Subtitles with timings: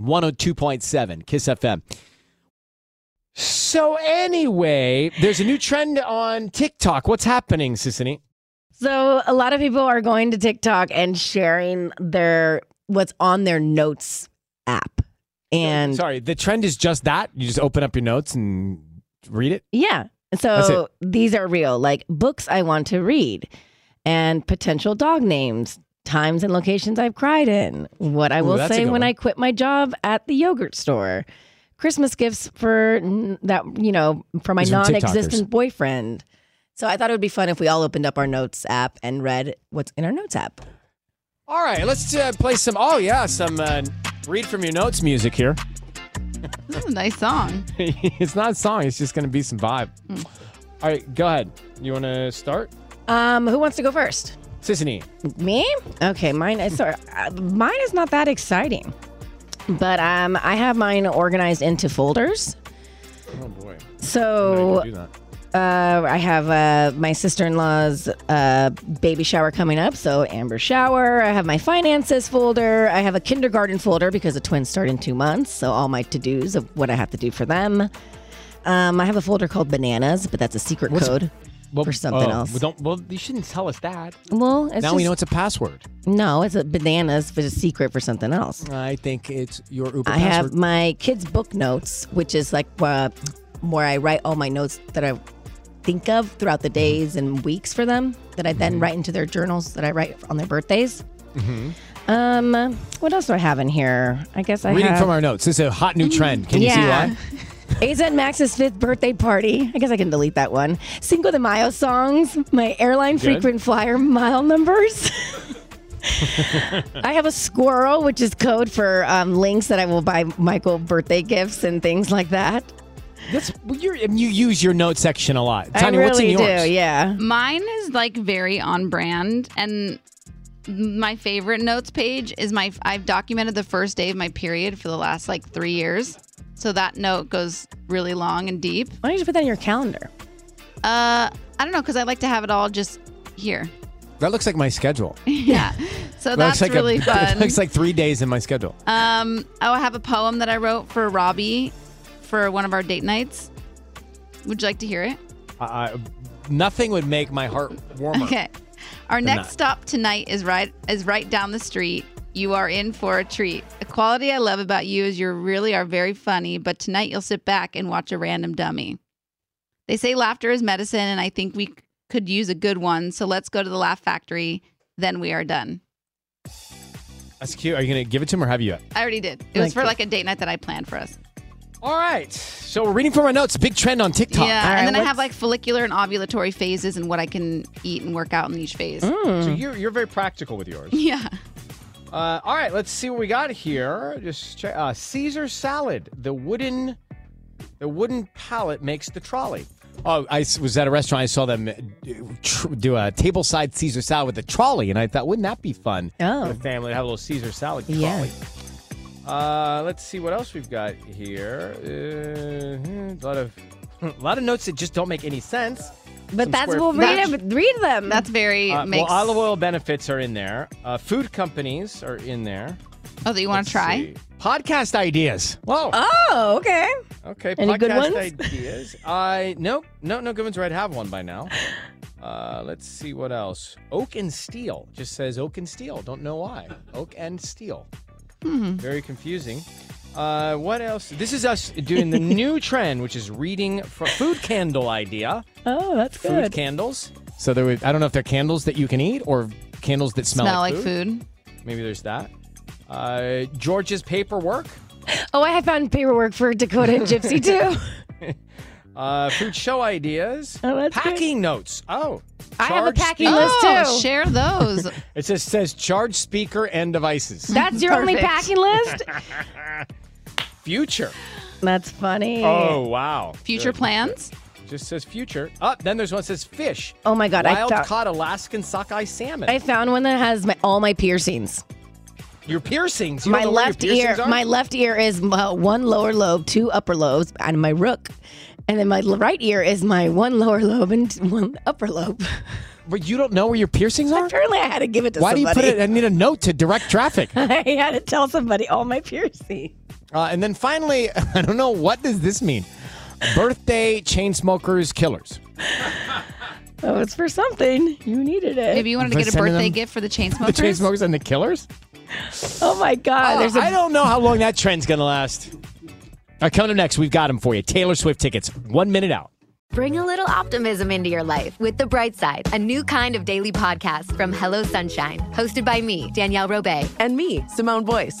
[0.00, 1.82] 102.7 KIIS FM.
[3.34, 7.06] So anyway, there's a new trend on TikTok.
[7.06, 8.20] What's happening, Sisanie?
[8.72, 13.60] So a lot of people are going to TikTok and sharing their what's on their
[13.60, 14.28] notes
[14.66, 15.02] app.
[15.52, 17.30] And sorry, the trend is just that.
[17.34, 19.64] You just open up your notes and read it.
[19.70, 20.06] Yeah.
[20.38, 23.48] So these are real, like books I want to read
[24.04, 28.74] and potential dog names, times and locations I've cried in, what I will that's a
[28.74, 29.02] say when one.
[29.02, 31.24] I quit my job at the yogurt store,
[31.76, 33.00] Christmas gifts for
[33.42, 36.24] that, you know, for my non existent boyfriend.
[36.74, 38.98] So I thought it would be fun if we all opened up our notes app
[39.02, 40.60] and read what's in our notes app.
[41.46, 42.76] All right, let's uh, play some.
[42.78, 43.82] Oh yeah, some uh,
[44.28, 45.54] read from your notes music here.
[46.68, 47.64] This is a nice song.
[47.78, 48.84] it's not a song.
[48.84, 49.90] It's just going to be some vibe.
[50.10, 51.50] All right, go ahead.
[51.82, 52.70] You want to start,
[53.08, 54.38] Um, who wants to go first?
[54.62, 55.02] Sisanie?
[55.38, 55.64] Me?
[56.02, 58.92] Okay, mine is sorry, uh, mine is not that exciting.
[59.68, 62.56] But um I have mine organized into folders.
[63.40, 63.76] Oh boy.
[63.98, 65.08] So do that.
[65.54, 68.70] uh, I have uh, my sister in law's uh,
[69.00, 69.94] baby shower coming up.
[69.96, 71.22] So, Amber shower.
[71.22, 72.88] I have my finances folder.
[72.88, 75.50] I have a kindergarten folder because the twins start in two months.
[75.50, 77.88] So, all my to dos of what I have to do for them.
[78.64, 81.30] Um, I have a folder called bananas, but that's a secret What's- code
[81.74, 82.50] for something oh, else.
[82.52, 84.14] Well, don't, well, you shouldn't tell us that.
[84.30, 85.84] Well, it's now we know it's a password.
[86.06, 88.68] No, it's a bananas, but a secret for something else.
[88.70, 90.32] I think it's your Uber I password.
[90.32, 93.10] have my kids' book notes, which is like uh,
[93.60, 95.18] where I write all my notes that I
[95.82, 98.58] think of throughout the days and weeks for them that I Mm-hmm.
[98.58, 101.04] then write into their journals that I write on their birthdays.
[101.34, 101.72] Mhm.
[102.08, 104.18] Um, what else do I have in here?
[104.34, 105.44] I guess I Reading have from our notes.
[105.44, 106.48] This is a hot new trend.
[106.48, 106.74] Can you Yeah.
[106.74, 107.16] see why?
[107.82, 109.70] AZ and Max's fifth birthday party.
[109.74, 110.78] I guess I can delete that one.
[111.00, 112.36] Cinco de Mayo songs.
[112.52, 113.42] My airline Good.
[113.42, 115.10] frequent flyer mile numbers.
[116.94, 120.78] I have a squirrel, which is code for um, links that I will buy Michael
[120.78, 122.64] birthday gifts and things like that.
[123.32, 125.68] That's well, you're, you use your note section a lot.
[125.74, 126.64] I Tanya, what's in really yours?
[126.64, 127.14] do, yeah.
[127.18, 129.98] Mine is like very on brand and
[130.68, 134.88] my favorite notes page is my I've documented the first day of my period for
[134.88, 136.18] the last like 3 years.
[136.60, 138.88] So that note goes really long and deep.
[139.00, 140.10] Why don't you just put that in your calendar?
[140.84, 143.00] Uh I don't know cuz I like to have it all just
[143.36, 143.68] here.
[144.18, 145.16] That looks like my schedule.
[145.26, 145.72] yeah.
[146.18, 147.36] So That that's looks like really a, fun.
[147.36, 148.74] It looks like three days in my schedule.
[148.86, 151.72] Um, oh, I have a poem that I wrote for Robbie
[152.20, 153.50] for one of our date nights.
[154.44, 155.16] Would you like to hear it?
[155.58, 155.94] I, I-
[156.50, 158.24] nothing would make my heart warmer.
[158.26, 158.48] Okay.
[159.08, 159.52] Our next that.
[159.52, 162.04] stop tonight is right is right down the street.
[162.32, 163.64] You are in for a treat.
[163.80, 167.20] A quality I love about you is you really are very funny, but tonight you'll
[167.22, 168.98] sit back and watch a random dummy.
[169.88, 171.74] They say laughter is medicine, and I think we
[172.08, 173.10] could use a good one.
[173.10, 174.62] So let's go to the Laugh Factory.
[174.96, 175.80] Then we are done.
[177.40, 177.74] That's cute.
[177.74, 178.82] Are you going to give it to him or have you yet?
[178.94, 179.44] I already did.
[179.52, 179.86] It was for it.
[179.86, 181.18] like a date night that I planned for us.
[181.82, 182.30] All right.
[182.30, 183.56] So we're reading from our notes.
[183.56, 184.46] Big trend on TikTok.
[184.46, 187.26] Yeah, All right, and then I have like follicular and ovulatory phases and what I
[187.26, 189.02] can eat and work out in each phase.
[189.02, 189.44] Mm.
[189.44, 190.92] So you're, you're very practical with yours.
[191.00, 191.26] Yeah.
[192.12, 194.18] Uh, all right, let's see what we got here.
[194.22, 194.74] Just check.
[194.76, 196.08] Uh, Caesar salad.
[196.20, 196.96] The wooden,
[197.78, 199.64] the wooden pallet makes the trolley.
[200.04, 201.22] Oh, I s- was at a restaurant.
[201.22, 201.72] I saw them uh,
[202.78, 206.10] do a tableside Caesar salad with a trolley, and I thought, wouldn't that be fun
[206.20, 206.46] Oh.
[206.46, 208.00] for the family to have a little Caesar salad trolley?
[208.00, 208.26] Yeah.
[209.26, 211.74] Uh, let's see what else we've got here.
[211.76, 213.52] Uh, hmm, a lot of,
[214.02, 215.82] a lot of notes that just don't make any sense.
[216.32, 217.48] But Some that's square we'll read them.
[217.48, 218.08] Read them.
[218.08, 219.02] That's very Uh, makes.
[219.08, 220.68] well, olive oil benefits are in there.
[220.84, 222.76] Uh, food companies are in there.
[223.26, 223.98] oh, that you want to try?
[223.98, 224.14] see.
[224.38, 225.58] Podcast ideas.
[225.64, 225.90] Whoa.
[225.92, 226.88] oh, okay.
[227.26, 228.16] Okay, Any podcast good ones?
[228.16, 228.96] ideas.
[229.04, 230.56] I no, no, no good ones.
[230.56, 231.48] Right, have one by now.
[232.22, 233.76] Uh, let's see what else.
[233.92, 236.00] Oak and steel just says oak and steel.
[236.02, 236.68] Don't know why.
[236.94, 237.86] Oak and steel.
[238.42, 238.72] Hmm.
[238.76, 239.60] Very confusing.
[240.16, 241.08] Uh, what else?
[241.10, 245.44] This is us doing the new trend, which is reading for food candle idea.
[245.66, 246.44] Oh, that's good.
[246.44, 247.12] Food candles.
[247.38, 249.48] So there, would, I don't know if they're candles that you can eat or
[249.80, 251.24] candles that smell, Smell like, like food.
[251.64, 252.30] Maybe there's that.
[252.88, 254.66] Uh, George's paperwork.
[255.32, 258.34] Oh, I have found paperwork for Dakota and Gypsy too.
[258.94, 260.58] Uh, food show ideas.
[260.62, 261.02] Oh, that's good.
[261.02, 261.82] packing notes.
[261.88, 262.20] Oh,
[262.60, 263.42] I have a packing speaker.
[263.42, 264.00] list Oh, too.
[264.00, 264.86] share those.
[265.14, 267.42] It says says charge speaker and devices.
[267.42, 268.30] That's your only Perfect.
[268.32, 269.02] packing list?
[270.62, 271.10] Future.
[271.60, 272.44] That's funny.
[272.44, 273.32] Oh wow.
[273.44, 273.78] Future Good.
[273.78, 274.30] plans.
[274.68, 275.50] Just says future.
[275.60, 276.94] Oh, then there's one that says fish.
[277.04, 279.48] Oh my god, I Wild found caught Alaskan sockeye salmon.
[279.50, 281.64] I found one that has my, all my piercings.
[282.50, 283.26] Your piercings.
[283.26, 284.28] You my don't know where your left ear, are?
[284.28, 288.08] my left ear is uh, one lower lobe, two upper lobes, and my rook.
[288.66, 292.24] And then my right ear is my one lower lobe and one upper lobe.
[292.88, 294.26] But you don't know where your piercings are.
[294.26, 295.44] Apparently, I had to give it to somebody.
[295.44, 295.80] Why do you put it?
[295.80, 297.30] I need a note to direct traffic.
[297.36, 299.70] I had to tell somebody all my piercings.
[300.12, 302.64] Uh, and then finally, I don't know what does this mean.
[303.36, 305.38] Birthday Chainsmokers killers.
[306.82, 307.96] Oh, it's for something.
[308.04, 308.74] You needed it.
[308.74, 310.46] Maybe you wanted to get a birthday gift for the Chainsmokers.
[310.46, 311.68] The Chainsmokers and the killers.
[312.62, 313.40] Oh my God!
[313.40, 315.52] There's a I don't know how long that trend's gonna last.
[315.54, 317.62] All right, coming up next, we've got them for you.
[317.62, 319.30] Taylor Swift tickets, one minute out.
[319.72, 323.24] Bring a little optimism into your life with The Bright Side, a new kind of
[323.24, 326.88] daily podcast from Hello Sunshine, hosted by me, Danielle Robay.
[326.98, 328.20] And me, Simone Boyce.